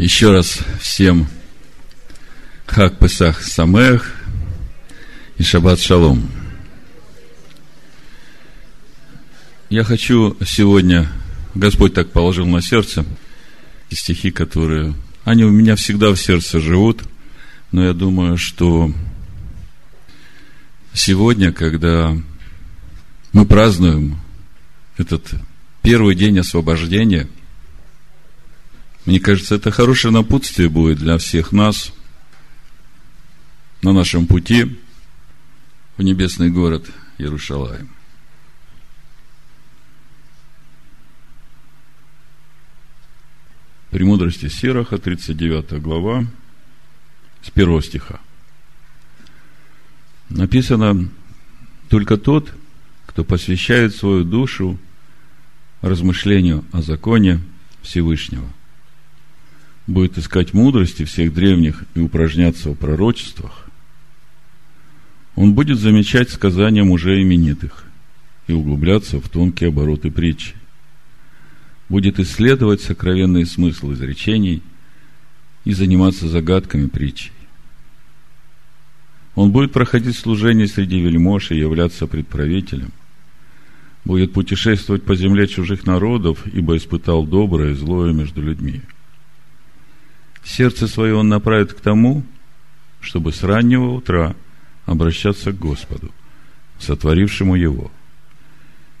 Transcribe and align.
Еще 0.00 0.30
раз 0.30 0.60
всем 0.80 1.28
Хак 2.64 2.98
Песах 2.98 3.42
Самех 3.42 4.14
и 5.36 5.42
Шаббат 5.42 5.78
Шалом. 5.78 6.26
Я 9.68 9.84
хочу 9.84 10.38
сегодня, 10.42 11.06
Господь 11.54 11.92
так 11.92 12.12
положил 12.12 12.46
на 12.46 12.62
сердце, 12.62 13.04
стихи, 13.90 14.30
которые, 14.30 14.94
они 15.24 15.44
у 15.44 15.50
меня 15.50 15.76
всегда 15.76 16.10
в 16.12 16.16
сердце 16.16 16.60
живут, 16.60 17.02
но 17.70 17.84
я 17.84 17.92
думаю, 17.92 18.38
что 18.38 18.90
сегодня, 20.94 21.52
когда 21.52 22.16
мы 23.34 23.44
празднуем 23.44 24.18
этот 24.96 25.30
первый 25.82 26.14
день 26.14 26.38
освобождения– 26.38 27.28
мне 29.10 29.18
кажется, 29.18 29.56
это 29.56 29.72
хорошее 29.72 30.14
напутствие 30.14 30.68
будет 30.68 30.98
для 30.98 31.18
всех 31.18 31.50
нас 31.50 31.92
на 33.82 33.92
нашем 33.92 34.28
пути 34.28 34.78
в 35.96 36.02
небесный 36.02 36.48
город 36.48 36.88
Иерушалаем. 37.18 37.90
Премудрости 43.90 44.48
Сираха, 44.48 44.96
39 44.96 45.82
глава, 45.82 46.24
с 47.42 47.50
первого 47.50 47.82
стиха. 47.82 48.20
Написано, 50.28 51.08
только 51.88 52.16
тот, 52.16 52.54
кто 53.06 53.24
посвящает 53.24 53.92
свою 53.92 54.22
душу 54.22 54.78
размышлению 55.80 56.64
о 56.70 56.80
законе 56.80 57.40
Всевышнего– 57.82 58.48
будет 59.90 60.16
искать 60.16 60.54
мудрости 60.54 61.04
всех 61.04 61.34
древних 61.34 61.84
и 61.94 62.00
упражняться 62.00 62.70
в 62.70 62.74
пророчествах, 62.74 63.66
он 65.34 65.54
будет 65.54 65.78
замечать 65.78 66.30
сказания 66.30 66.84
мужей 66.84 67.22
именитых 67.22 67.84
и 68.46 68.52
углубляться 68.52 69.20
в 69.20 69.28
тонкие 69.28 69.68
обороты 69.68 70.10
притчи. 70.10 70.54
Будет 71.88 72.20
исследовать 72.20 72.80
сокровенный 72.80 73.46
смысл 73.46 73.92
изречений 73.92 74.62
и 75.64 75.72
заниматься 75.72 76.28
загадками 76.28 76.86
притчей. 76.86 77.32
Он 79.34 79.52
будет 79.52 79.72
проходить 79.72 80.16
служение 80.16 80.66
среди 80.66 81.00
вельмож 81.00 81.50
и 81.50 81.56
являться 81.56 82.06
предправителем. 82.06 82.92
Будет 84.04 84.32
путешествовать 84.32 85.04
по 85.04 85.14
земле 85.14 85.46
чужих 85.46 85.86
народов, 85.86 86.46
ибо 86.46 86.76
испытал 86.76 87.26
доброе 87.26 87.72
и 87.72 87.74
злое 87.74 88.12
между 88.12 88.42
людьми– 88.42 88.82
сердце 90.44 90.86
свое 90.86 91.14
он 91.14 91.28
направит 91.28 91.72
к 91.74 91.80
тому, 91.80 92.24
чтобы 93.00 93.32
с 93.32 93.42
раннего 93.42 93.92
утра 93.92 94.34
обращаться 94.86 95.52
к 95.52 95.58
Господу, 95.58 96.10
сотворившему 96.78 97.54
его. 97.54 97.90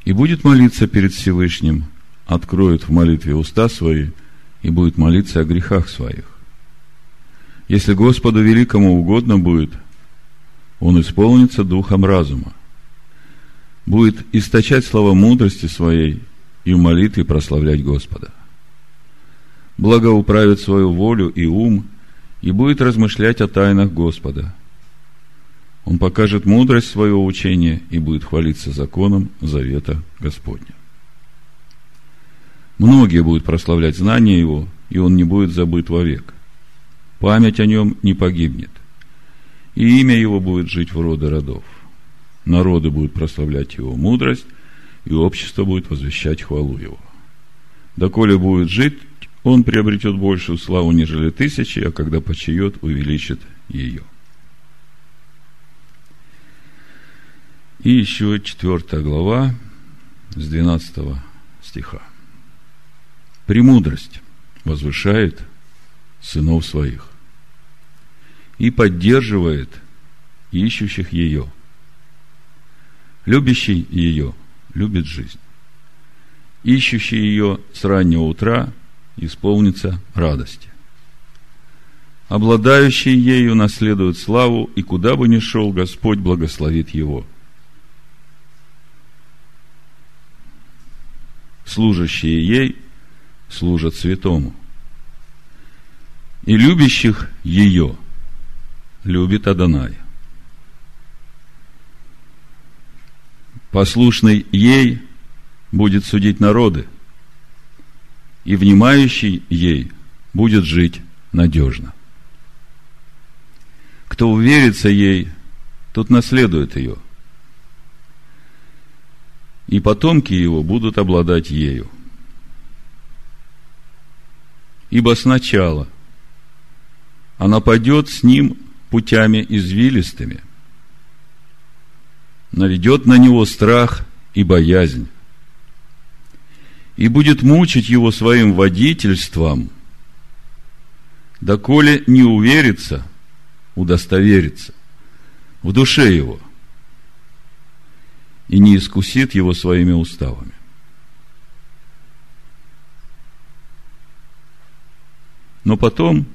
И 0.04 0.12
будет 0.12 0.44
молиться 0.44 0.86
перед 0.86 1.12
Всевышним, 1.12 1.84
откроет 2.26 2.88
в 2.88 2.90
молитве 2.90 3.34
уста 3.34 3.68
свои 3.68 4.08
и 4.62 4.70
будет 4.70 4.98
молиться 4.98 5.40
о 5.40 5.44
грехах 5.44 5.88
своих. 5.88 6.24
Если 7.68 7.92
Господу 7.94 8.42
великому 8.42 8.98
угодно 8.98 9.38
будет, 9.38 9.70
он 10.80 11.00
исполнится 11.00 11.62
духом 11.62 12.04
разума, 12.04 12.52
будет 13.86 14.24
источать 14.32 14.84
слова 14.84 15.14
мудрости 15.14 15.66
своей 15.66 16.22
и 16.64 16.72
в 16.74 16.78
молитве 16.78 17.24
прославлять 17.24 17.82
Господа 17.82 18.32
благоуправит 19.80 20.60
свою 20.60 20.92
волю 20.92 21.30
и 21.30 21.46
ум 21.46 21.86
и 22.42 22.50
будет 22.50 22.82
размышлять 22.82 23.40
о 23.40 23.48
тайнах 23.48 23.90
Господа. 23.90 24.54
Он 25.86 25.98
покажет 25.98 26.44
мудрость 26.44 26.90
своего 26.90 27.24
учения 27.24 27.80
и 27.88 27.98
будет 27.98 28.22
хвалиться 28.22 28.72
законом 28.72 29.30
завета 29.40 30.02
Господня. 30.20 30.74
Многие 32.76 33.22
будут 33.22 33.44
прославлять 33.44 33.96
знания 33.96 34.38
Его, 34.38 34.68
и 34.90 34.98
Он 34.98 35.16
не 35.16 35.24
будет 35.24 35.50
забыт 35.50 35.88
вовек. 35.88 36.34
Память 37.18 37.58
о 37.58 37.64
Нем 37.64 37.96
не 38.02 38.12
погибнет, 38.12 38.70
и 39.74 40.00
имя 40.00 40.14
Его 40.14 40.40
будет 40.40 40.68
жить 40.68 40.92
в 40.92 41.00
роды 41.00 41.30
родов. 41.30 41.64
Народы 42.44 42.90
будут 42.90 43.14
прославлять 43.14 43.74
Его 43.74 43.96
мудрость, 43.96 44.46
и 45.06 45.14
общество 45.14 45.64
будет 45.64 45.88
возвещать 45.88 46.42
хвалу 46.42 46.76
Его. 46.76 46.98
Доколе 47.96 48.36
будет 48.36 48.68
жить 48.68 48.98
он 49.42 49.64
приобретет 49.64 50.16
большую 50.16 50.58
славу, 50.58 50.92
нежели 50.92 51.30
тысячи, 51.30 51.80
а 51.80 51.92
когда 51.92 52.20
почает, 52.20 52.82
увеличит 52.82 53.40
ее. 53.68 54.02
И 57.82 57.90
еще 57.90 58.38
четвертая 58.40 59.00
глава 59.00 59.54
с 60.30 60.46
12 60.46 61.16
стиха. 61.62 62.02
Премудрость 63.46 64.20
возвышает 64.64 65.40
сынов 66.20 66.66
своих 66.66 67.08
и 68.58 68.70
поддерживает 68.70 69.70
ищущих 70.50 71.14
ее. 71.14 71.50
Любящий 73.24 73.86
ее 73.88 74.34
любит 74.74 75.06
жизнь. 75.06 75.38
Ищущий 76.62 77.16
ее 77.16 77.60
с 77.72 77.84
раннего 77.84 78.24
утра 78.24 78.70
исполнится 79.16 80.00
радости. 80.14 80.68
Обладающий 82.28 83.16
ею 83.16 83.54
наследует 83.54 84.16
славу, 84.16 84.70
и 84.76 84.82
куда 84.82 85.16
бы 85.16 85.26
ни 85.28 85.40
шел, 85.40 85.72
Господь 85.72 86.18
благословит 86.18 86.90
его. 86.90 87.26
Служащие 91.64 92.46
ей 92.46 92.76
служат 93.48 93.96
святому. 93.96 94.54
И 96.44 96.56
любящих 96.56 97.30
ее 97.42 97.96
любит 99.02 99.46
Адонай. 99.46 99.96
Послушный 103.72 104.46
ей 104.52 105.00
будет 105.72 106.04
судить 106.04 106.40
народы– 106.40 106.86
и 108.44 108.56
внимающий 108.56 109.42
ей 109.48 109.92
будет 110.32 110.64
жить 110.64 111.00
надежно. 111.32 111.92
Кто 114.08 114.30
уверится 114.30 114.88
ей, 114.88 115.28
тот 115.92 116.10
наследует 116.10 116.76
ее. 116.76 116.96
И 119.66 119.78
потомки 119.80 120.32
его 120.32 120.62
будут 120.62 120.98
обладать 120.98 121.50
ею. 121.50 121.88
Ибо 124.90 125.14
сначала 125.14 125.86
она 127.38 127.60
пойдет 127.60 128.08
с 128.08 128.22
ним 128.24 128.58
путями 128.90 129.46
извилистыми, 129.48 130.40
наведет 132.50 133.06
на 133.06 133.16
него 133.16 133.46
страх 133.46 134.04
и 134.34 134.42
боязнь, 134.42 135.08
и 137.00 137.08
будет 137.08 137.40
мучить 137.40 137.88
его 137.88 138.10
своим 138.10 138.52
водительством, 138.52 139.70
доколе 141.40 142.04
не 142.06 142.22
уверится, 142.22 143.06
удостоверится 143.74 144.74
в 145.62 145.72
душе 145.72 146.14
его 146.14 146.38
и 148.48 148.58
не 148.58 148.76
искусит 148.76 149.34
его 149.34 149.54
своими 149.54 149.92
уставами. 149.92 150.52
Но 155.64 155.78
потом 155.78 156.26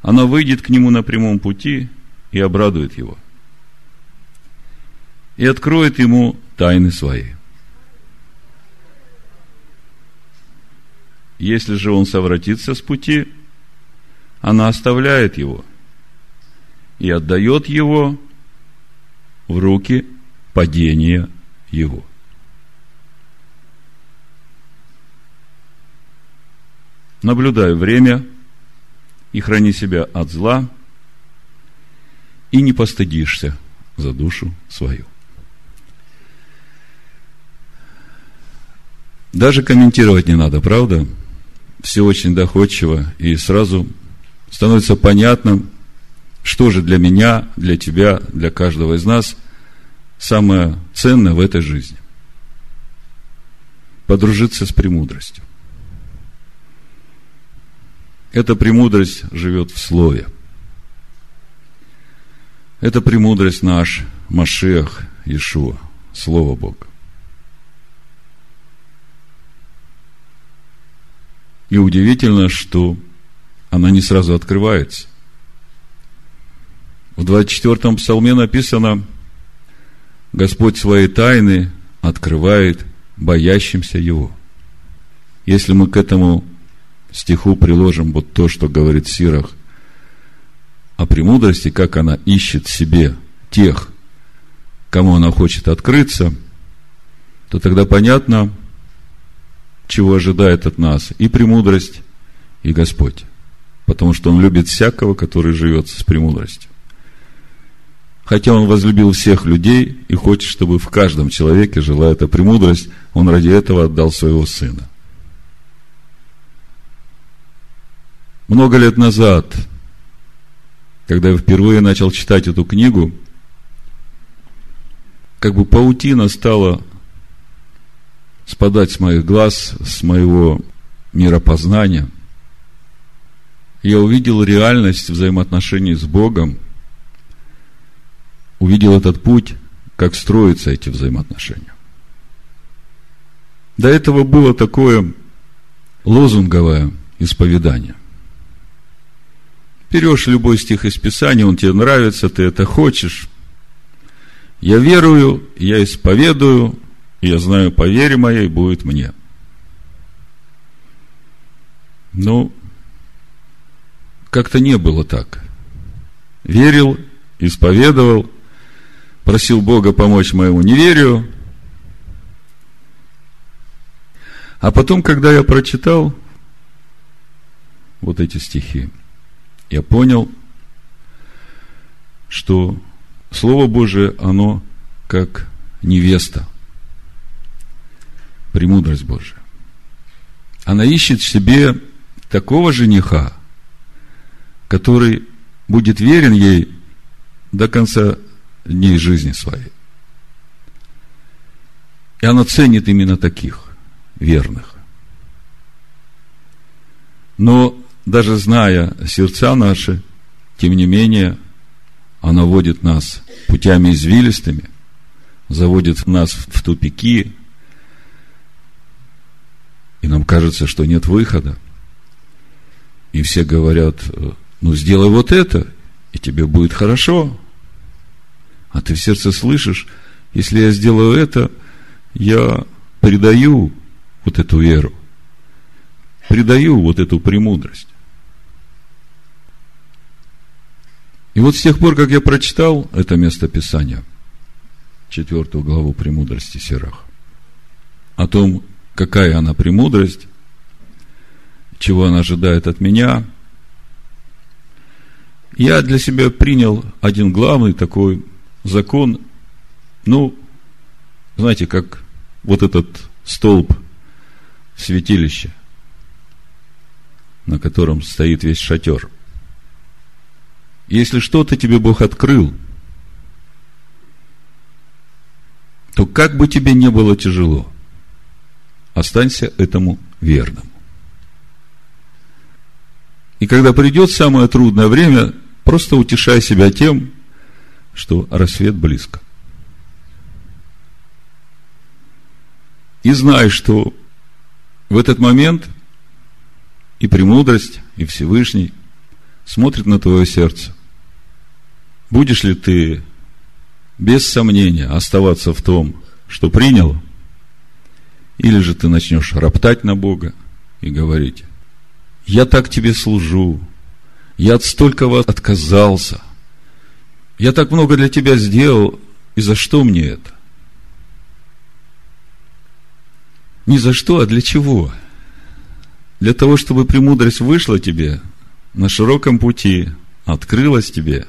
она 0.00 0.26
выйдет 0.26 0.62
к 0.62 0.68
нему 0.68 0.90
на 0.90 1.02
прямом 1.02 1.40
пути 1.40 1.88
и 2.30 2.38
обрадует 2.38 2.96
его. 2.96 3.18
И 5.36 5.44
откроет 5.44 5.98
ему 5.98 6.38
тайны 6.56 6.92
свои. 6.92 7.32
Если 11.38 11.74
же 11.74 11.92
он 11.92 12.06
совратится 12.06 12.74
с 12.74 12.80
пути, 12.80 13.28
она 14.40 14.68
оставляет 14.68 15.38
его 15.38 15.64
и 16.98 17.10
отдает 17.10 17.66
его 17.66 18.20
в 19.48 19.58
руки 19.58 20.06
падения 20.52 21.28
его. 21.70 22.04
Наблюдай 27.22 27.74
время 27.74 28.24
и 29.32 29.40
храни 29.40 29.72
себя 29.72 30.04
от 30.04 30.30
зла, 30.30 30.68
и 32.52 32.62
не 32.62 32.72
постыдишься 32.72 33.56
за 33.96 34.12
душу 34.12 34.54
свою. 34.68 35.06
Даже 39.32 39.62
комментировать 39.62 40.28
не 40.28 40.36
надо, 40.36 40.60
правда? 40.60 41.06
Все 41.84 42.02
очень 42.02 42.34
доходчиво, 42.34 43.04
и 43.18 43.36
сразу 43.36 43.86
становится 44.50 44.96
понятным, 44.96 45.68
что 46.42 46.70
же 46.70 46.80
для 46.80 46.96
меня, 46.96 47.46
для 47.56 47.76
тебя, 47.76 48.20
для 48.32 48.50
каждого 48.50 48.94
из 48.94 49.04
нас 49.04 49.36
самое 50.18 50.78
ценное 50.94 51.34
в 51.34 51.40
этой 51.40 51.60
жизни. 51.60 51.98
Подружиться 54.06 54.64
с 54.64 54.72
премудростью. 54.72 55.44
Эта 58.32 58.56
премудрость 58.56 59.24
живет 59.30 59.70
в 59.70 59.78
слове. 59.78 60.26
Это 62.80 63.02
премудрость 63.02 63.62
наш, 63.62 64.00
Машех, 64.30 65.02
Иешуа, 65.26 65.76
Слово 66.14 66.56
Бога. 66.56 66.86
И 71.74 71.76
удивительно, 71.76 72.48
что 72.48 72.96
она 73.68 73.90
не 73.90 74.00
сразу 74.00 74.34
открывается. 74.34 75.08
В 77.16 77.24
24-м 77.24 77.96
псалме 77.96 78.32
написано, 78.32 79.02
Господь 80.32 80.78
свои 80.78 81.08
тайны 81.08 81.72
открывает 82.00 82.86
боящимся 83.16 83.98
Его. 83.98 84.30
Если 85.46 85.72
мы 85.72 85.88
к 85.88 85.96
этому 85.96 86.44
стиху 87.10 87.56
приложим 87.56 88.12
вот 88.12 88.32
то, 88.32 88.46
что 88.46 88.68
говорит 88.68 89.08
Сирах 89.08 89.50
о 90.96 91.06
премудрости, 91.06 91.70
как 91.70 91.96
она 91.96 92.20
ищет 92.24 92.68
себе 92.68 93.16
тех, 93.50 93.88
кому 94.90 95.16
она 95.16 95.32
хочет 95.32 95.66
открыться, 95.66 96.32
то 97.48 97.58
тогда 97.58 97.84
понятно, 97.84 98.52
чего 99.86 100.14
ожидает 100.14 100.66
от 100.66 100.78
нас 100.78 101.12
и 101.18 101.28
премудрость, 101.28 102.02
и 102.62 102.72
Господь. 102.72 103.24
Потому 103.86 104.14
что 104.14 104.30
Он 104.30 104.40
любит 104.40 104.68
всякого, 104.68 105.14
который 105.14 105.52
живет 105.52 105.88
с 105.88 106.02
премудростью. 106.02 106.70
Хотя 108.24 108.54
Он 108.54 108.66
возлюбил 108.66 109.12
всех 109.12 109.44
людей 109.44 110.00
и 110.08 110.14
хочет, 110.14 110.48
чтобы 110.48 110.78
в 110.78 110.88
каждом 110.88 111.28
человеке 111.28 111.80
жила 111.80 112.10
эта 112.10 112.26
премудрость, 112.26 112.88
Он 113.12 113.28
ради 113.28 113.48
этого 113.48 113.84
отдал 113.84 114.10
своего 114.10 114.46
Сына. 114.46 114.88
Много 118.48 118.78
лет 118.78 118.96
назад, 118.96 119.54
когда 121.06 121.30
я 121.30 121.36
впервые 121.36 121.80
начал 121.80 122.10
читать 122.10 122.46
эту 122.46 122.64
книгу, 122.64 123.12
как 125.38 125.54
бы 125.54 125.66
паутина 125.66 126.28
стала 126.28 126.82
спадать 128.46 128.90
с 128.92 129.00
моих 129.00 129.24
глаз, 129.24 129.74
с 129.84 130.02
моего 130.02 130.60
миропознания. 131.12 132.08
Я 133.82 134.00
увидел 134.00 134.42
реальность 134.42 135.10
взаимоотношений 135.10 135.94
с 135.94 136.04
Богом, 136.04 136.58
увидел 138.58 138.96
этот 138.96 139.22
путь, 139.22 139.54
как 139.96 140.14
строятся 140.14 140.70
эти 140.70 140.88
взаимоотношения. 140.88 141.74
До 143.76 143.88
этого 143.88 144.24
было 144.24 144.54
такое 144.54 145.12
лозунговое 146.04 146.92
исповедание. 147.18 147.94
Берешь 149.90 150.26
любой 150.26 150.58
стих 150.58 150.84
из 150.84 150.96
Писания, 150.96 151.46
он 151.46 151.56
тебе 151.56 151.72
нравится, 151.72 152.28
ты 152.28 152.42
это 152.44 152.64
хочешь. 152.64 153.28
Я 154.60 154.78
верую, 154.78 155.48
я 155.56 155.82
исповедую, 155.82 156.78
я 157.24 157.38
знаю, 157.38 157.72
по 157.72 157.88
вере 157.88 158.16
моей 158.16 158.48
будет 158.48 158.84
мне. 158.84 159.12
Ну, 162.12 162.52
как-то 164.30 164.60
не 164.60 164.78
было 164.78 165.04
так. 165.04 165.42
Верил, 166.44 166.98
исповедовал, 167.38 168.30
просил 169.24 169.60
Бога 169.60 169.92
помочь 169.92 170.32
моему 170.32 170.62
неверию. 170.62 171.26
А 174.60 174.70
потом, 174.70 175.02
когда 175.02 175.32
я 175.32 175.42
прочитал 175.42 176.14
вот 178.00 178.20
эти 178.20 178.38
стихи, 178.38 178.90
я 179.70 179.82
понял, 179.82 180.30
что 182.28 182.76
Слово 183.30 183.66
Божие, 183.66 184.14
оно 184.18 184.62
как 185.08 185.48
невеста, 185.82 186.48
премудрость 188.54 189.02
Божия. 189.02 189.36
Она 190.64 190.84
ищет 190.84 191.20
в 191.20 191.26
себе 191.26 191.74
такого 192.30 192.72
жениха, 192.72 193.32
который 194.68 195.24
будет 195.66 195.98
верен 195.98 196.32
ей 196.32 196.72
до 197.50 197.66
конца 197.66 198.16
дней 198.64 198.96
жизни 198.96 199.32
своей. 199.32 199.72
И 202.20 202.26
она 202.26 202.44
ценит 202.44 202.88
именно 202.88 203.16
таких, 203.16 203.76
верных. 204.20 204.76
Но 207.36 207.76
даже 208.06 208.36
зная 208.36 208.94
сердца 209.04 209.56
наши, 209.56 210.00
тем 210.58 210.74
не 210.74 210.86
менее, 210.86 211.38
она 212.20 212.44
водит 212.44 212.84
нас 212.84 213.20
путями 213.48 213.92
извилистыми, 213.92 214.70
заводит 215.48 216.06
нас 216.06 216.30
в 216.30 216.62
тупики, 216.62 217.34
и 220.04 220.06
нам 220.06 220.22
кажется, 220.22 220.66
что 220.66 220.84
нет 220.84 221.06
выхода. 221.06 221.56
И 223.12 223.22
все 223.22 223.42
говорят, 223.42 224.04
ну 224.60 224.74
сделай 224.74 225.08
вот 225.08 225.32
это, 225.32 225.66
и 226.12 226.18
тебе 226.18 226.44
будет 226.44 226.74
хорошо. 226.74 227.40
А 228.68 228.82
ты 228.82 228.96
в 228.96 229.00
сердце 229.00 229.32
слышишь, 229.32 229.86
если 230.34 230.60
я 230.60 230.72
сделаю 230.72 231.16
это, 231.16 231.50
я 232.12 232.66
предаю 233.00 233.72
вот 234.26 234.38
эту 234.38 234.58
веру, 234.58 234.92
предаю 236.28 236.78
вот 236.78 236.98
эту 236.98 237.18
премудрость. 237.18 237.88
И 241.32 241.40
вот 241.40 241.56
с 241.56 241.62
тех 241.62 241.78
пор, 241.78 241.96
как 241.96 242.10
я 242.10 242.20
прочитал 242.20 242.90
это 242.92 243.16
место 243.16 243.48
Писания, 243.48 244.04
четвертую 245.08 245.64
главу 245.64 245.94
премудрости 245.94 246.58
Сирах, 246.58 247.06
о 248.16 248.28
том, 248.28 248.62
какая 248.94 249.36
она 249.38 249.54
премудрость, 249.54 250.26
чего 251.78 252.04
она 252.04 252.20
ожидает 252.20 252.66
от 252.66 252.80
меня, 252.80 253.24
я 255.56 255.82
для 255.82 255.98
себя 255.98 256.30
принял 256.30 256.84
один 257.00 257.32
главный 257.32 257.72
такой 257.72 258.24
закон, 258.64 259.20
ну, 260.04 260.36
знаете, 261.36 261.66
как 261.66 262.02
вот 262.42 262.62
этот 262.62 263.08
столб 263.24 263.72
святилища, 264.76 265.52
на 267.46 267.58
котором 267.58 268.02
стоит 268.02 268.44
весь 268.44 268.58
шатер– 268.58 269.08
если 270.88 271.18
что-то 271.18 271.56
тебе 271.56 271.78
Бог 271.78 272.02
открыл, 272.02 272.52
то 275.94 276.06
как 276.06 276.36
бы 276.36 276.46
тебе 276.46 276.72
не 276.72 276.90
было 276.90 277.16
тяжело, 277.16 277.70
останься 278.94 279.52
этому 279.58 279.98
верным. 280.20 280.64
И 283.40 283.46
когда 283.46 283.72
придет 283.72 284.10
самое 284.10 284.48
трудное 284.48 284.86
время, 284.86 285.34
просто 285.64 285.96
утешай 285.96 286.40
себя 286.40 286.70
тем, 286.70 287.12
что 287.92 288.26
рассвет 288.30 288.74
близко. 288.74 289.20
И 293.02 293.12
знай, 293.12 293.50
что 293.50 293.92
в 294.88 294.96
этот 294.96 295.18
момент 295.18 295.68
и 297.00 297.06
премудрость, 297.06 297.80
и 297.96 298.04
Всевышний– 298.04 298.72
смотрит 299.44 299.86
на 299.86 299.98
твое 299.98 300.26
сердце. 300.26 300.74
Будешь 302.10 302.44
ли 302.44 302.54
ты 302.54 303.02
без 303.98 304.26
сомнения 304.26 304.86
оставаться 304.86 305.52
в 305.52 305.62
том, 305.62 306.02
что 306.28 306.50
принял, 306.50 307.00
или 308.38 308.58
же 308.60 308.74
ты 308.74 308.88
начнешь 308.88 309.32
роптать 309.32 309.84
на 309.84 309.94
Бога 309.94 310.34
и 310.80 310.90
говорить, 310.90 311.44
я 312.26 312.44
так 312.46 312.68
тебе 312.68 312.94
служу, 312.94 313.60
я 314.36 314.54
от 314.54 314.64
столького 314.64 315.20
отказался, 315.20 316.20
я 317.38 317.52
так 317.52 317.70
много 317.70 317.96
для 317.96 318.08
тебя 318.08 318.36
сделал, 318.36 318.98
и 319.36 319.40
за 319.40 319.54
что 319.54 319.84
мне 319.84 320.06
это? 320.06 320.34
Не 323.66 323.78
за 323.78 323.92
что, 323.92 324.20
а 324.20 324.26
для 324.26 324.40
чего? 324.40 324.92
Для 326.20 326.34
того, 326.34 326.56
чтобы 326.56 326.84
премудрость 326.84 327.40
вышла 327.40 327.78
тебе 327.78 328.20
на 328.74 328.88
широком 328.88 329.38
пути 329.38 329.88
открылась 330.24 330.90
тебе 330.90 331.26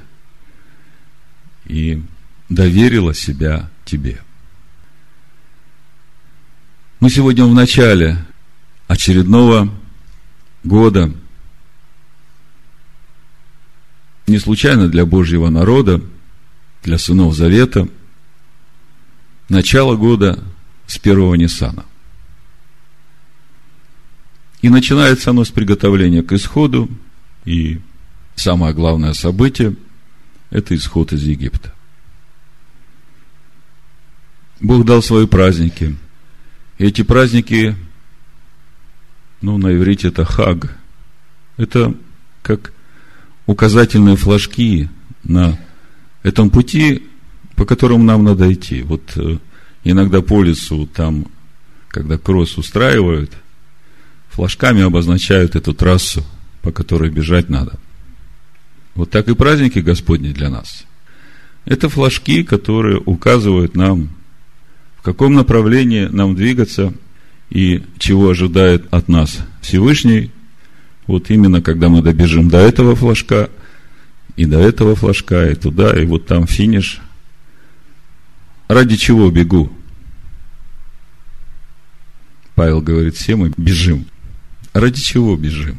и 1.65 2.01
доверила 2.49 3.13
себя 3.13 3.69
тебе. 3.85 4.21
Мы 6.99 7.09
сегодня 7.09 7.45
в 7.45 7.53
начале 7.53 8.25
очередного 8.87 9.69
года 10.63 11.13
не 14.27 14.39
случайно 14.39 14.87
для 14.87 15.05
Божьего 15.05 15.49
народа, 15.49 16.01
для 16.83 16.97
сынов 16.97 17.35
Завета, 17.35 17.87
начало 19.49 19.95
года 19.95 20.43
с 20.87 20.97
первого 20.97 21.35
Ниссана. 21.35 21.85
И 24.61 24.69
начинается 24.69 25.31
оно 25.31 25.43
с 25.43 25.51
приготовления 25.51 26.23
к 26.23 26.31
исходу, 26.31 26.89
и 27.43 27.81
самое 28.35 28.73
главное 28.73 29.13
событие– 29.13 29.75
это 30.49 30.75
исход 30.75 31.13
из 31.13 31.23
Египта. 31.23 31.73
Бог 34.61 34.85
дал 34.85 35.03
свои 35.03 35.27
праздники. 35.27 35.95
Эти 36.77 37.03
праздники, 37.03 37.75
ну, 39.41 39.57
на 39.57 39.73
иврите 39.73 40.09
это 40.09 40.25
хаг. 40.25 40.77
Это 41.57 41.95
как 42.41 42.73
указательные 43.45 44.17
флажки 44.17 44.89
на 45.23 45.57
этом 46.23 46.49
пути, 46.49 47.07
по 47.55 47.65
которому 47.65 48.03
нам 48.03 48.23
надо 48.23 48.51
идти. 48.51 48.81
Вот 48.81 49.13
э, 49.15 49.37
иногда 49.83 50.21
по 50.21 50.43
лесу 50.43 50.85
там, 50.87 51.27
когда 51.87 52.17
кросс 52.17 52.57
устраивают, 52.57 53.31
флажками 54.29 54.81
обозначают 54.81 55.55
эту 55.55 55.73
трассу, 55.73 56.25
по 56.61 56.71
которой 56.71 57.09
бежать 57.09 57.49
надо. 57.49 57.79
Вот 58.95 59.11
так 59.11 59.29
и 59.29 59.35
праздники 59.35 59.79
Господни 59.79 60.31
для 60.33 60.49
нас. 60.49 60.83
Это 61.63 61.87
флажки, 61.87 62.43
которые 62.43 62.99
указывают 62.99 63.75
нам, 63.75 64.09
каком 65.05 65.35
направлении 65.35 66.05
нам 66.05 66.33
двигаться 66.33 66.91
и 67.51 67.83
чего 67.99 68.29
ожидает 68.29 68.91
от 68.91 69.07
нас 69.07 69.37
Всевышний. 69.61 70.31
Вот 71.05 71.29
именно 71.29 71.61
когда 71.61 71.89
мы 71.89 72.01
добежим 72.01 72.49
до 72.49 72.57
этого 72.57 72.95
флажка, 72.95 73.51
и 74.35 74.45
до 74.45 74.59
этого 74.59 74.95
флажка, 74.95 75.51
и 75.51 75.53
туда, 75.53 75.95
и 75.95 76.05
вот 76.07 76.25
там 76.25 76.47
финиш. 76.47 77.01
Ради 78.67 78.95
чего 78.95 79.29
бегу? 79.29 79.71
Павел 82.55 82.81
говорит, 82.81 83.15
все 83.15 83.35
мы 83.35 83.53
бежим. 83.55 84.07
Ради 84.73 84.99
чего 84.99 85.37
бежим? 85.37 85.77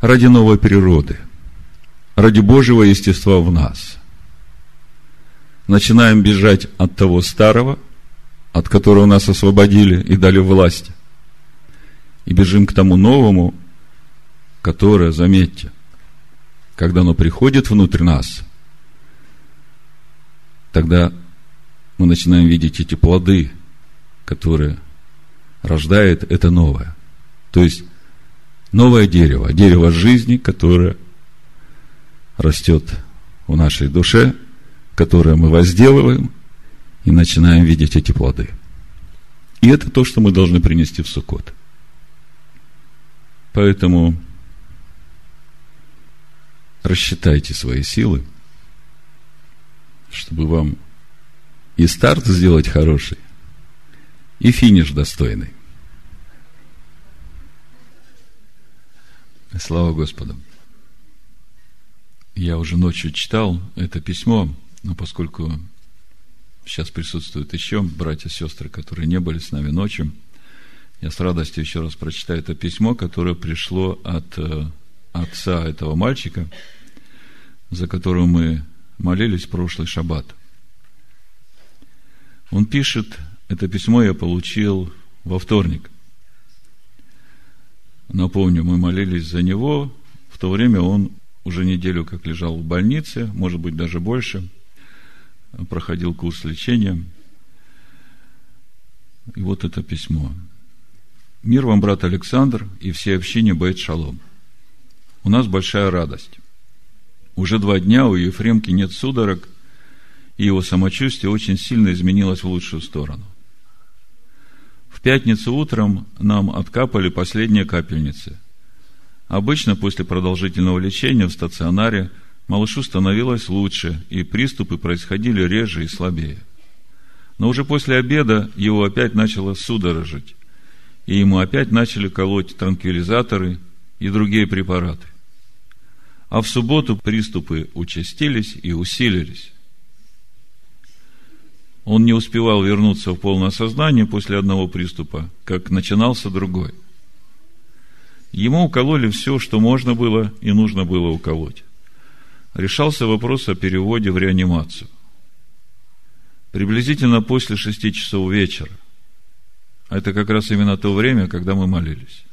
Ради 0.00 0.24
новой 0.24 0.56
природы, 0.56 1.18
ради 2.16 2.40
Божьего 2.40 2.82
естества 2.82 3.40
в 3.40 3.52
нас. 3.52 3.97
Начинаем 5.68 6.22
бежать 6.22 6.66
от 6.78 6.96
того 6.96 7.20
старого, 7.20 7.78
от 8.52 8.70
которого 8.70 9.04
нас 9.04 9.28
освободили 9.28 10.02
и 10.02 10.16
дали 10.16 10.38
власть, 10.38 10.90
и 12.24 12.32
бежим 12.32 12.66
к 12.66 12.72
тому 12.72 12.96
новому, 12.96 13.54
которое, 14.62 15.12
заметьте, 15.12 15.70
когда 16.74 17.02
оно 17.02 17.12
приходит 17.12 17.68
внутрь 17.68 18.02
нас, 18.02 18.40
тогда 20.72 21.12
мы 21.98 22.06
начинаем 22.06 22.46
видеть 22.46 22.80
эти 22.80 22.94
плоды, 22.94 23.50
которые 24.24 24.78
рождает 25.60 26.30
это 26.32 26.50
новое. 26.50 26.96
То 27.50 27.62
есть, 27.62 27.84
новое 28.72 29.06
дерево, 29.06 29.52
дерево 29.52 29.90
жизни, 29.90 30.38
которое 30.38 30.96
растет 32.38 32.84
в 33.46 33.54
нашей 33.54 33.88
душе, 33.88 34.34
которое 34.98 35.36
мы 35.36 35.48
возделываем 35.48 36.32
и 37.04 37.12
начинаем 37.12 37.64
видеть 37.64 37.94
эти 37.94 38.10
плоды. 38.10 38.50
И 39.60 39.68
это 39.68 39.88
то, 39.92 40.04
что 40.04 40.20
мы 40.20 40.32
должны 40.32 40.60
принести 40.60 41.02
в 41.02 41.08
Суккот. 41.08 41.54
Поэтому 43.52 44.20
рассчитайте 46.82 47.54
свои 47.54 47.84
силы, 47.84 48.24
чтобы 50.10 50.48
вам 50.48 50.76
и 51.76 51.86
старт 51.86 52.26
сделать 52.26 52.66
хороший, 52.66 53.18
и 54.40 54.50
финиш 54.50 54.90
достойный. 54.90 55.52
Слава 59.60 59.92
Господу. 59.92 60.34
Я 62.34 62.58
уже 62.58 62.76
ночью 62.76 63.12
читал 63.12 63.62
это 63.76 64.00
письмо, 64.00 64.52
но 64.82 64.94
поскольку 64.94 65.52
сейчас 66.64 66.90
присутствуют 66.90 67.52
еще 67.52 67.82
братья 67.82 68.28
и 68.28 68.32
сестры, 68.32 68.68
которые 68.68 69.06
не 69.06 69.20
были 69.20 69.38
с 69.38 69.52
нами 69.52 69.70
ночью, 69.70 70.12
я 71.00 71.10
с 71.10 71.20
радостью 71.20 71.62
еще 71.62 71.80
раз 71.80 71.94
прочитаю 71.94 72.40
это 72.40 72.54
письмо, 72.54 72.94
которое 72.94 73.34
пришло 73.34 74.00
от 74.04 74.36
э, 74.36 74.66
отца 75.12 75.64
этого 75.66 75.94
мальчика, 75.94 76.48
за 77.70 77.86
которого 77.86 78.26
мы 78.26 78.64
молились 78.98 79.46
в 79.46 79.50
прошлый 79.50 79.86
шаббат. 79.86 80.26
Он 82.50 82.64
пишет, 82.64 83.18
это 83.48 83.68
письмо 83.68 84.02
я 84.02 84.14
получил 84.14 84.92
во 85.24 85.38
вторник. 85.38 85.90
Напомню, 88.08 88.64
мы 88.64 88.78
молились 88.78 89.28
за 89.28 89.42
него, 89.42 89.94
в 90.30 90.38
то 90.38 90.50
время 90.50 90.80
он 90.80 91.12
уже 91.44 91.64
неделю 91.64 92.04
как 92.04 92.26
лежал 92.26 92.56
в 92.56 92.64
больнице, 92.64 93.30
может 93.34 93.60
быть, 93.60 93.76
даже 93.76 94.00
больше, 94.00 94.48
проходил 95.68 96.14
курс 96.14 96.44
лечения. 96.44 97.02
И 99.34 99.40
вот 99.40 99.64
это 99.64 99.82
письмо. 99.82 100.32
Мир 101.42 101.66
вам, 101.66 101.80
брат 101.80 102.04
Александр, 102.04 102.68
и 102.80 102.90
все 102.90 103.16
общине 103.16 103.54
Бейт 103.54 103.78
Шалом. 103.78 104.20
У 105.22 105.30
нас 105.30 105.46
большая 105.46 105.90
радость. 105.90 106.38
Уже 107.36 107.58
два 107.58 107.78
дня 107.78 108.06
у 108.06 108.14
Ефремки 108.16 108.70
нет 108.70 108.92
судорог, 108.92 109.48
и 110.36 110.46
его 110.46 110.62
самочувствие 110.62 111.30
очень 111.30 111.58
сильно 111.58 111.92
изменилось 111.92 112.42
в 112.42 112.48
лучшую 112.48 112.82
сторону. 112.82 113.24
В 114.88 115.00
пятницу 115.00 115.54
утром 115.54 116.06
нам 116.18 116.50
откапали 116.50 117.08
последние 117.08 117.64
капельницы. 117.64 118.38
Обычно 119.28 119.76
после 119.76 120.04
продолжительного 120.04 120.78
лечения 120.78 121.26
в 121.26 121.32
стационаре 121.32 122.10
малышу 122.48 122.82
становилось 122.82 123.48
лучше, 123.48 124.02
и 124.10 124.24
приступы 124.24 124.78
происходили 124.78 125.42
реже 125.42 125.84
и 125.84 125.88
слабее. 125.88 126.38
Но 127.38 127.48
уже 127.48 127.64
после 127.64 127.96
обеда 127.96 128.50
его 128.56 128.82
опять 128.82 129.14
начало 129.14 129.54
судорожить, 129.54 130.34
и 131.06 131.18
ему 131.18 131.38
опять 131.38 131.70
начали 131.70 132.08
колоть 132.08 132.56
транквилизаторы 132.56 133.58
и 134.00 134.08
другие 134.08 134.46
препараты. 134.46 135.06
А 136.30 136.42
в 136.42 136.48
субботу 136.48 136.96
приступы 136.96 137.70
участились 137.74 138.56
и 138.60 138.72
усилились. 138.72 139.52
Он 141.84 142.04
не 142.04 142.12
успевал 142.12 142.62
вернуться 142.62 143.12
в 143.12 143.16
полное 143.16 143.50
сознание 143.50 144.04
после 144.04 144.36
одного 144.36 144.68
приступа, 144.68 145.30
как 145.44 145.70
начинался 145.70 146.28
другой. 146.28 146.74
Ему 148.30 148.64
укололи 148.64 149.08
все, 149.08 149.38
что 149.38 149.58
можно 149.58 149.94
было 149.94 150.32
и 150.42 150.52
нужно 150.52 150.84
было 150.84 151.08
уколоть. 151.08 151.64
Решался 152.54 153.06
вопрос 153.06 153.48
о 153.48 153.54
переводе 153.54 154.10
в 154.10 154.18
реанимацию. 154.18 154.88
Приблизительно 156.50 157.22
после 157.22 157.56
шести 157.56 157.92
часов 157.92 158.32
вечера. 158.32 158.70
Это 159.90 160.12
как 160.12 160.28
раз 160.30 160.50
именно 160.50 160.76
то 160.76 160.94
время, 160.94 161.28
когда 161.28 161.54
мы 161.54 161.66
молились. 161.66 162.24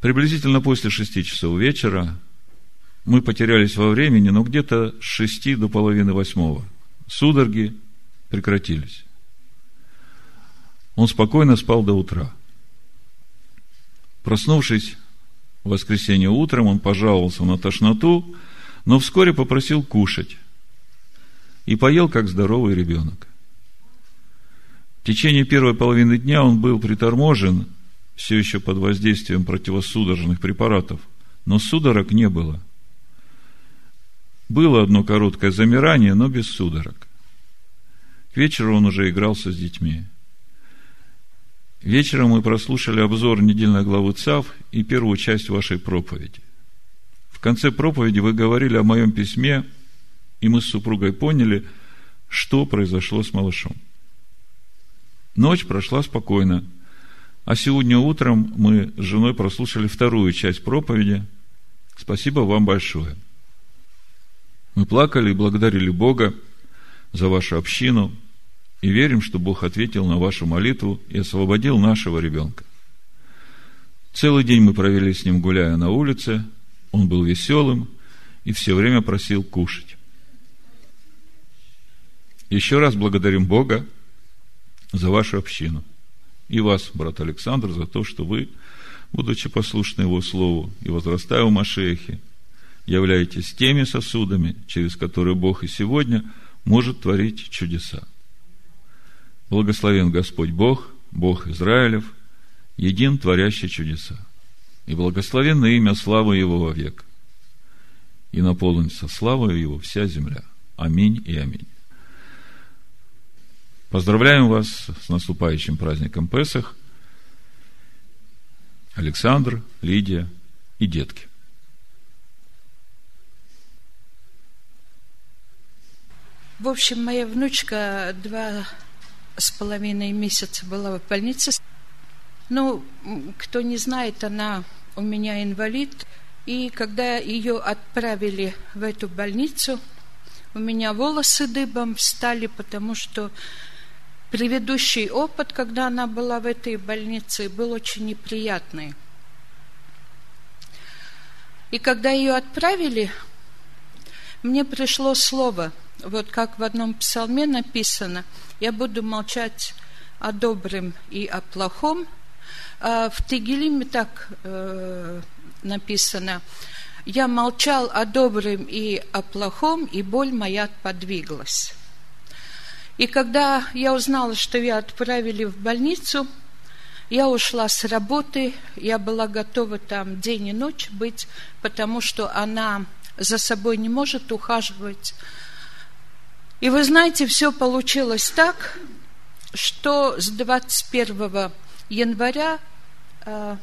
Приблизительно 0.00 0.60
после 0.60 0.90
шести 0.90 1.24
часов 1.24 1.58
вечера 1.58 2.18
мы 3.04 3.22
потерялись 3.22 3.76
во 3.76 3.90
времени, 3.90 4.30
но 4.30 4.42
где-то 4.42 4.94
с 5.00 5.04
шести 5.04 5.54
до 5.54 5.68
половины 5.68 6.12
восьмого. 6.12 6.64
Судороги 7.06 7.74
прекратились. 8.28 9.04
Он 10.96 11.08
спокойно 11.08 11.56
спал 11.56 11.82
до 11.82 11.94
утра. 11.94 12.32
Проснувшись 14.22 14.96
в 15.64 15.70
воскресенье 15.70 16.30
утром, 16.30 16.66
он 16.66 16.78
пожаловался 16.78 17.44
на 17.44 17.58
тошноту, 17.58 18.36
но 18.84 18.98
вскоре 18.98 19.32
попросил 19.32 19.82
кушать. 19.82 20.36
И 21.66 21.76
поел, 21.76 22.08
как 22.08 22.28
здоровый 22.28 22.74
ребенок. 22.74 23.28
В 25.02 25.06
течение 25.06 25.44
первой 25.44 25.74
половины 25.74 26.18
дня 26.18 26.42
он 26.42 26.60
был 26.60 26.78
приторможен, 26.78 27.66
все 28.14 28.36
еще 28.36 28.60
под 28.60 28.78
воздействием 28.78 29.44
противосудорожных 29.44 30.40
препаратов, 30.40 31.00
но 31.44 31.58
судорог 31.58 32.12
не 32.12 32.28
было. 32.28 32.60
Было 34.48 34.82
одно 34.82 35.02
короткое 35.02 35.50
замирание, 35.50 36.14
но 36.14 36.28
без 36.28 36.50
судорог. 36.50 37.08
К 38.34 38.36
вечеру 38.36 38.76
он 38.76 38.86
уже 38.86 39.10
игрался 39.10 39.50
с 39.50 39.56
детьми. 39.56 40.04
Вечером 41.82 42.30
мы 42.30 42.42
прослушали 42.42 43.00
обзор 43.00 43.42
недельной 43.42 43.82
главы 43.82 44.12
ЦАВ 44.12 44.46
и 44.70 44.84
первую 44.84 45.16
часть 45.16 45.48
вашей 45.48 45.78
проповеди. 45.78 46.40
Конце 47.42 47.72
проповеди 47.72 48.20
вы 48.20 48.34
говорили 48.34 48.76
о 48.76 48.84
моем 48.84 49.10
письме, 49.10 49.64
и 50.40 50.48
мы 50.48 50.60
с 50.60 50.66
супругой 50.66 51.12
поняли, 51.12 51.66
что 52.28 52.64
произошло 52.66 53.24
с 53.24 53.32
малышом. 53.32 53.74
Ночь 55.34 55.66
прошла 55.66 56.04
спокойно. 56.04 56.64
А 57.44 57.56
сегодня 57.56 57.98
утром 57.98 58.52
мы 58.56 58.92
с 58.96 59.02
женой 59.02 59.34
прослушали 59.34 59.88
вторую 59.88 60.32
часть 60.32 60.62
проповеди. 60.62 61.24
Спасибо 61.96 62.40
вам 62.40 62.64
большое. 62.64 63.16
Мы 64.76 64.86
плакали 64.86 65.30
и 65.30 65.34
благодарили 65.34 65.90
Бога 65.90 66.34
за 67.12 67.26
вашу 67.26 67.56
общину 67.56 68.14
и 68.82 68.88
верим, 68.88 69.20
что 69.20 69.40
Бог 69.40 69.64
ответил 69.64 70.06
на 70.06 70.16
вашу 70.16 70.46
молитву 70.46 71.00
и 71.08 71.18
освободил 71.18 71.76
нашего 71.78 72.20
ребенка. 72.20 72.62
Целый 74.12 74.44
день 74.44 74.60
мы 74.60 74.74
провели 74.74 75.12
с 75.12 75.24
ним, 75.24 75.40
гуляя 75.40 75.76
на 75.76 75.90
улице. 75.90 76.44
Он 76.92 77.08
был 77.08 77.24
веселым 77.24 77.88
и 78.44 78.52
все 78.52 78.74
время 78.74 79.02
просил 79.02 79.42
кушать. 79.42 79.96
Еще 82.50 82.78
раз 82.78 82.94
благодарим 82.94 83.46
Бога 83.46 83.86
за 84.92 85.10
вашу 85.10 85.38
общину. 85.38 85.82
И 86.48 86.60
вас, 86.60 86.90
брат 86.92 87.18
Александр, 87.20 87.72
за 87.72 87.86
то, 87.86 88.04
что 88.04 88.24
вы, 88.24 88.50
будучи 89.10 89.48
послушны 89.48 90.02
Его 90.02 90.20
Слову 90.20 90.70
и 90.82 90.90
возрастая 90.90 91.44
в 91.44 91.50
Машехе, 91.50 92.20
являетесь 92.84 93.54
теми 93.54 93.84
сосудами, 93.84 94.56
через 94.66 94.96
которые 94.96 95.34
Бог 95.34 95.64
и 95.64 95.68
сегодня 95.68 96.30
может 96.64 97.00
творить 97.00 97.48
чудеса. 97.48 98.06
Благословен 99.48 100.10
Господь 100.10 100.50
Бог, 100.50 100.90
Бог 101.10 101.46
Израилев, 101.46 102.04
един 102.76 103.18
творящий 103.18 103.68
чудеса. 103.68 104.18
И 104.86 104.94
благословенно 104.94 105.66
имя 105.66 105.94
славы 105.94 106.36
Его 106.36 106.58
во 106.58 106.72
век. 106.72 107.04
И 108.32 108.42
наполнится 108.42 109.08
славой 109.08 109.60
Его 109.60 109.78
вся 109.78 110.06
земля. 110.06 110.44
Аминь 110.76 111.22
и 111.26 111.36
аминь. 111.36 111.66
Поздравляем 113.90 114.48
вас 114.48 114.88
с 115.02 115.08
наступающим 115.08 115.76
праздником 115.76 116.26
Песах. 116.26 116.74
Александр, 118.94 119.62
Лидия 119.82 120.28
и 120.78 120.86
детки. 120.86 121.28
В 126.58 126.68
общем, 126.68 127.04
моя 127.04 127.26
внучка 127.26 128.14
два 128.22 128.64
с 129.36 129.50
половиной 129.50 130.12
месяца 130.12 130.64
была 130.64 130.98
в 130.98 131.08
больнице. 131.08 131.50
Ну, 132.52 132.84
кто 133.38 133.62
не 133.62 133.78
знает, 133.78 134.22
она 134.24 134.64
у 134.94 135.00
меня 135.00 135.42
инвалид. 135.42 136.06
И 136.44 136.68
когда 136.68 137.16
ее 137.16 137.58
отправили 137.58 138.54
в 138.74 138.82
эту 138.82 139.08
больницу, 139.08 139.80
у 140.52 140.58
меня 140.58 140.92
волосы 140.92 141.46
дыбом 141.46 141.94
встали, 141.94 142.48
потому 142.48 142.94
что 142.94 143.30
Предыдущий 144.32 145.10
опыт, 145.10 145.52
когда 145.52 145.88
она 145.88 146.06
была 146.06 146.40
в 146.40 146.46
этой 146.46 146.76
больнице, 146.76 147.50
был 147.50 147.70
очень 147.70 148.06
неприятный. 148.06 148.94
И 151.70 151.78
когда 151.78 152.08
ее 152.10 152.32
отправили, 152.32 153.12
мне 154.42 154.64
пришло 154.64 155.14
слово, 155.14 155.70
вот 156.02 156.30
как 156.30 156.58
в 156.58 156.62
одном 156.62 156.94
псалме 156.94 157.46
написано, 157.46 158.24
я 158.58 158.72
буду 158.72 159.02
молчать 159.02 159.74
о 160.18 160.32
добром 160.32 160.94
и 161.10 161.26
о 161.26 161.42
плохом. 161.42 162.08
А 162.80 163.10
в 163.10 163.24
Тегелиме 163.26 163.84
так 163.84 164.28
э, 164.44 165.20
написано, 165.62 166.42
я 167.04 167.28
молчал 167.28 167.90
о 167.92 168.04
добром 168.04 168.66
и 168.68 169.02
о 169.12 169.22
плохом, 169.22 169.86
и 169.86 170.02
боль 170.02 170.32
моя 170.32 170.68
подвиглась. 170.82 171.74
И 172.98 173.06
когда 173.06 173.64
я 173.74 173.94
узнала, 173.94 174.34
что 174.34 174.58
ее 174.58 174.74
отправили 174.74 175.44
в 175.44 175.56
больницу, 175.56 176.26
я 177.10 177.28
ушла 177.28 177.68
с 177.68 177.84
работы, 177.84 178.54
я 178.76 178.98
была 178.98 179.26
готова 179.26 179.78
там 179.78 180.20
день 180.20 180.48
и 180.48 180.52
ночь 180.52 180.88
быть, 180.90 181.28
потому 181.60 182.00
что 182.00 182.34
она 182.34 182.86
за 183.16 183.38
собой 183.38 183.76
не 183.76 183.88
может 183.88 184.32
ухаживать. 184.32 185.14
И 186.60 186.70
вы 186.70 186.84
знаете, 186.84 187.26
все 187.26 187.52
получилось 187.52 188.30
так, 188.30 188.78
что 189.52 190.18
с 190.20 190.30
21 190.30 191.50
января, 191.88 192.58
э, 193.24 193.56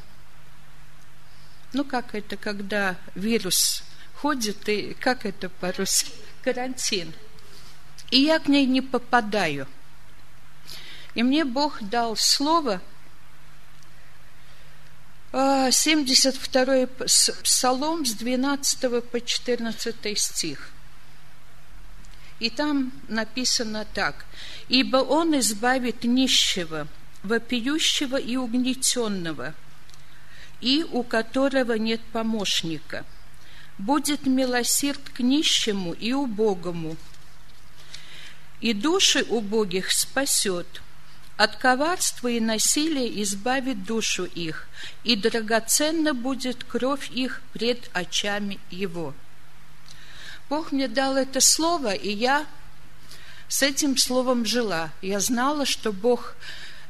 ну 1.73 1.86
как 1.86 2.15
это, 2.15 2.38
когда 2.38 2.95
вирус 3.15 3.84
ходит, 4.15 4.67
и 4.69 4.93
как 4.93 5.25
это 5.25 5.49
по-русски, 5.49 6.12
карантин– 6.43 7.13
и 8.12 8.21
я 8.21 8.39
к 8.39 8.47
ней 8.47 8.65
не 8.65 8.82
попадаю. 8.82 9.67
И 11.13 11.23
мне 11.23 11.45
Бог 11.45 11.82
дал 11.82 12.15
слово, 12.15 12.82
72-й 15.32 16.84
а, 16.86 17.43
псалом 17.43 18.05
с 18.05 18.13
12 18.13 19.03
по 19.03 19.21
14 19.21 20.17
стих. 20.17 20.71
И 22.39 22.49
там 22.49 22.91
написано 23.10 23.86
так. 23.93 24.25
«Ибо 24.69 24.97
Он 24.97 25.38
избавит 25.39 26.03
нищего, 26.03 26.88
вопиющего 27.23 28.17
и 28.17 28.36
угнетенного, 28.36 29.53
и 30.62 30.86
у 30.91 31.03
которого 31.03 31.73
нет 31.73 32.01
помощника. 32.12 33.05
Будет 33.77 34.25
милосерд 34.25 35.01
к 35.10 35.19
нищему 35.21 35.93
и 35.93 36.12
убогому, 36.12 36.97
и 38.60 38.73
души 38.73 39.23
убогих 39.23 39.91
спасет, 39.91 40.82
от 41.38 41.55
коварства 41.55 42.27
и 42.27 42.41
насилия 42.41 43.21
избавит 43.23 43.86
душу 43.86 44.25
их, 44.25 44.67
и 45.05 45.15
драгоценна 45.15 46.13
будет 46.13 46.65
кровь 46.65 47.10
их 47.12 47.41
пред 47.53 47.89
очами 47.93 48.60
его. 48.69 49.13
Бог 50.49 50.73
мне 50.73 50.89
дал 50.89 51.15
это 51.15 51.39
слово, 51.39 51.93
и 51.93 52.12
я 52.12 52.45
с 53.47 53.63
этим 53.63 53.95
словом 53.95 54.45
жила. 54.45 54.91
Я 55.01 55.19
знала, 55.19 55.65
что 55.65 55.93
Бог... 55.93 56.36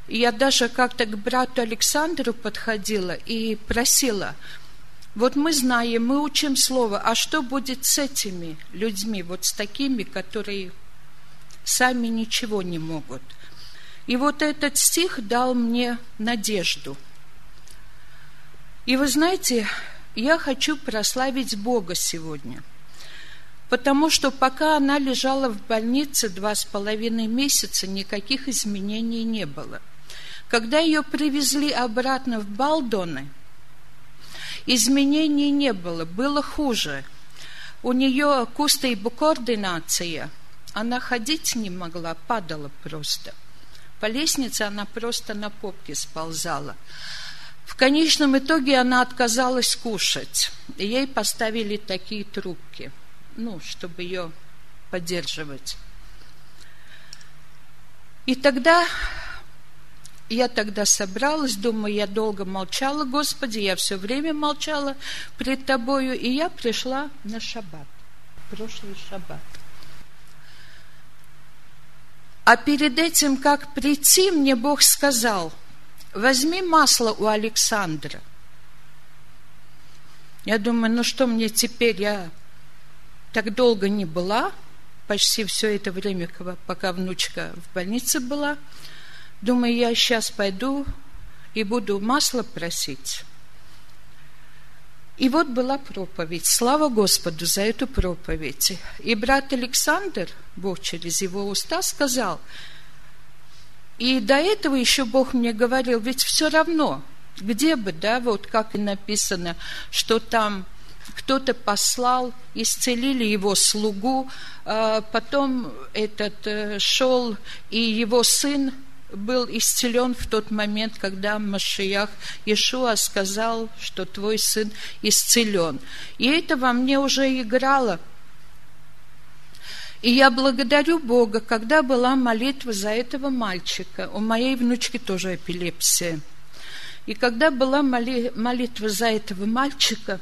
Я 0.10 0.32
даже 0.32 0.70
как-то 0.70 1.06
к 1.06 1.16
брату 1.16 1.62
Александру 1.62 2.34
подходила 2.34 3.12
и 3.12 3.56
просила, 3.56 4.36
вот 5.14 5.36
мы 5.36 5.54
знаем, 5.54 6.08
мы 6.08 6.24
учим 6.24 6.56
слово, 6.56 7.00
а 7.00 7.14
что 7.14 7.44
будет 7.44 7.86
с 7.86 8.00
этими 8.00 8.58
людьми, 8.74 9.22
вот 9.22 9.46
с 9.46 9.54
такими, 9.54 10.02
которые 10.02 10.72
сами 11.64 12.08
ничего 12.08 12.64
не 12.64 12.80
могут. 12.80 13.22
И 14.08 14.16
вот 14.16 14.42
этот 14.42 14.78
стих 14.78 15.28
дал 15.28 15.54
мне 15.54 16.00
надежду. 16.18 16.98
И 18.88 18.98
вы 18.98 19.08
знаете, 19.08 19.68
я 20.16 20.40
хочу 20.40 20.76
прославить 20.76 21.56
Бога 21.56 21.94
сегодня. 21.94 22.64
Потому 23.70 24.10
что 24.10 24.32
пока 24.32 24.78
она 24.78 24.98
лежала 24.98 25.50
в 25.50 25.62
больнице 25.68 26.30
два 26.30 26.56
с 26.56 26.66
половиной 26.66 27.28
месяца, 27.28 27.86
никаких 27.86 28.48
изменений 28.48 29.24
не 29.24 29.46
было. 29.46 29.80
Когда 30.50 30.80
ее 30.80 31.04
привезли 31.04 31.72
обратно 31.72 32.40
в 32.40 32.48
Балдоны, 32.48 33.30
изменений 34.66 35.52
не 35.52 35.74
было, 35.74 36.06
было 36.06 36.42
хуже. 36.42 37.06
У 37.84 37.94
нее 37.94 38.48
координация. 39.12 40.32
Она 40.74 41.00
ходить 41.00 41.56
не 41.56 41.70
могла, 41.70 42.16
падала 42.16 42.72
просто. 42.84 43.34
По 44.00 44.08
лестнице 44.08 44.64
она 44.64 44.86
просто 44.86 45.36
на 45.36 45.52
попке 45.52 45.94
сползала. 45.94 46.76
В 47.66 47.76
конечном 47.76 48.36
итоге 48.36 48.80
она 48.80 49.02
отказалась 49.02 49.76
кушать. 49.76 50.52
И 50.78 50.88
ей 50.88 51.06
поставили 51.06 51.78
такие 51.78 52.24
трубки, 52.24 52.92
ну, 53.36 53.60
чтобы 53.60 54.02
ее 54.02 54.32
поддерживать. 54.90 55.78
И 58.26 58.36
тогда 58.36 58.88
я 60.30 60.48
тогда 60.48 60.86
собралась, 60.86 61.56
думаю, 61.56 61.94
я 61.94 62.08
долго 62.08 62.46
молчала, 62.46 63.04
Господи, 63.04 63.60
я 63.60 63.76
все 63.76 63.98
время 63.98 64.34
молчала 64.34 64.96
пред 65.38 65.66
Тобою, 65.66 66.18
и 66.18 66.30
я 66.30 66.50
пришла 66.50 67.10
на 67.24 67.40
шаббат, 67.40 67.88
прошлый 68.52 68.96
шаббат. 69.10 69.40
А 72.46 72.58
перед 72.58 72.98
этим, 72.98 73.38
как 73.38 73.74
прийти, 73.74 74.32
мне 74.32 74.56
Бог 74.56 74.82
сказал, 74.82 75.52
возьми 76.14 76.62
масло 76.62 77.14
у 77.14 77.28
Александра. 77.28 78.22
Я 80.46 80.58
думаю, 80.58 80.92
ну 80.92 81.04
что 81.04 81.28
мне 81.28 81.50
теперь, 81.50 82.02
я 82.02 82.30
так 83.34 83.54
долго 83.54 83.90
не 83.90 84.06
была, 84.06 84.52
почти 85.08 85.44
все 85.46 85.76
это 85.76 85.92
время, 85.92 86.30
пока 86.66 86.94
внучка 86.94 87.52
в 87.56 87.74
больнице 87.74 88.20
была. 88.20 88.58
Думаю, 89.42 89.74
я 89.74 89.96
сейчас 89.96 90.32
пойду 90.32 90.86
и 91.54 91.64
буду 91.64 92.00
масло 92.00 92.44
просить. 92.44 93.24
И 95.18 95.28
вот 95.30 95.48
была 95.48 95.78
проповедь. 95.78 96.46
Слава 96.46 96.90
Господу 96.90 97.46
за 97.46 97.62
эту 97.62 97.88
проповедь. 97.88 98.80
И 99.00 99.16
брат 99.16 99.52
Александр, 99.52 100.30
Бог 100.56 100.80
через 100.80 101.22
его 101.22 101.48
уста, 101.48 101.82
сказал, 101.82 102.40
И 103.98 104.22
до 104.22 104.36
этого 104.36 104.76
еще 104.76 105.04
Бог 105.04 105.34
мне 105.34 105.52
говорил, 105.52 106.00
ведь 106.00 106.24
все 106.24 106.50
равно, 106.50 107.02
где 107.38 107.76
бы, 107.76 107.92
да, 107.92 108.22
вот 108.22 108.48
как 108.48 108.76
и 108.76 108.78
написано, 108.78 109.58
что 109.92 110.20
там 110.20 110.66
кто-то 111.16 111.54
послал, 111.54 112.34
исцелили 112.54 113.26
его 113.26 113.56
слугу, 113.56 114.30
а 114.64 115.02
потом 115.02 115.74
этот 115.94 116.48
э, 116.48 116.80
шел, 116.80 117.36
и 117.70 117.80
его 117.80 118.24
сын 118.24 118.74
был 119.12 119.48
исцелен 119.50 120.14
в 120.14 120.28
тот 120.28 120.52
момент, 120.52 120.98
когда 121.00 121.40
Машиях 121.40 122.10
Иешуа 122.46 122.96
сказал, 122.96 123.70
что 123.80 124.06
твой 124.06 124.38
сын 124.38 124.72
исцелен. 125.02 125.80
И 126.18 126.28
это 126.28 126.56
во 126.58 126.74
мне 126.74 127.00
уже 127.00 127.42
играло. 127.42 128.00
И 130.02 130.12
я 130.12 130.32
благодарю 130.32 131.00
Бога, 131.00 131.42
когда 131.42 131.82
была 131.82 132.16
молитва 132.16 132.72
за 132.72 132.90
этого 132.90 133.30
мальчика. 133.30 134.10
У 134.14 134.20
моей 134.20 134.56
внучки 134.56 134.98
тоже 134.98 135.36
эпилепсия. 135.36 136.20
И 137.06 137.14
когда 137.16 137.52
была 137.52 137.82
моли, 137.82 138.32
молитва 138.36 138.88
за 138.88 139.08
этого 139.08 139.46
мальчика, 139.46 140.22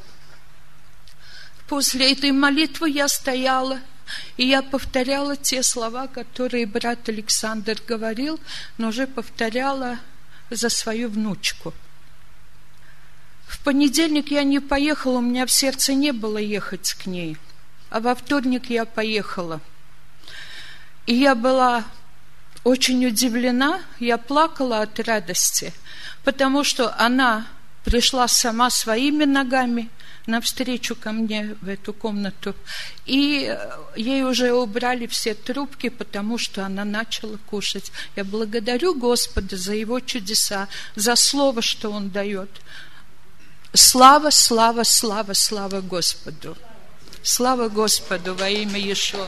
после 1.67 2.11
этой 2.13 2.31
молитвы 2.31 2.89
я 2.89 3.07
стояла– 3.07 3.79
и 4.37 4.47
я 4.47 4.61
повторяла 4.61 5.35
те 5.35 5.63
слова, 5.63 6.07
которые 6.07 6.65
брат 6.65 7.09
Александр 7.09 7.77
говорил, 7.87 8.39
но 8.77 8.89
уже 8.89 9.07
повторяла 9.07 9.99
за 10.49 10.69
свою 10.69 11.09
внучку. 11.09 11.73
В 13.47 13.59
понедельник 13.63 14.31
я 14.31 14.43
не 14.43 14.59
поехала, 14.59 15.17
у 15.17 15.21
меня 15.21 15.45
в 15.45 15.51
сердце 15.51 15.93
не 15.93 16.11
было 16.11 16.37
ехать 16.37 16.93
к 16.93 17.05
ней. 17.05 17.37
А 17.89 17.99
во 17.99 18.13
вторник 18.15 18.69
я 18.69 18.85
поехала. 18.85 19.61
И 21.05 21.13
я 21.13 21.35
была 21.35 21.85
очень 22.65 23.05
удивлена, 23.05 23.81
я 23.99 24.17
плакала 24.17 24.81
от 24.81 24.99
радости, 24.99 25.73
потому 26.25 26.65
что 26.65 26.93
она 26.99 27.47
пришла 27.85 28.27
сама 28.27 28.69
своими 28.69 29.23
ногами, 29.23 29.89
навстречу 30.27 30.95
ко 30.95 31.11
мне 31.11 31.55
в 31.61 31.67
эту 31.67 31.93
комнату. 31.93 32.55
И 33.05 33.55
ей 33.95 34.23
уже 34.23 34.53
убрали 34.53 35.07
все 35.07 35.33
трубки, 35.33 35.89
потому 35.89 36.37
что 36.37 36.65
она 36.65 36.85
начала 36.85 37.37
кушать. 37.45 37.91
Я 38.15 38.23
благодарю 38.23 38.93
Господа 38.93 39.57
за 39.57 39.73
его 39.73 39.99
чудеса, 39.99 40.67
за 40.95 41.15
слово, 41.15 41.61
что 41.61 41.91
он 41.91 42.09
дает. 42.09 42.49
Слава, 43.73 44.29
слава, 44.29 44.83
слава, 44.83 45.33
слава 45.33 45.81
Господу. 45.81 46.57
Слава 47.23 47.67
Господу 47.69 48.35
во 48.35 48.49
имя 48.49 48.79
Иешуа. 48.79 49.27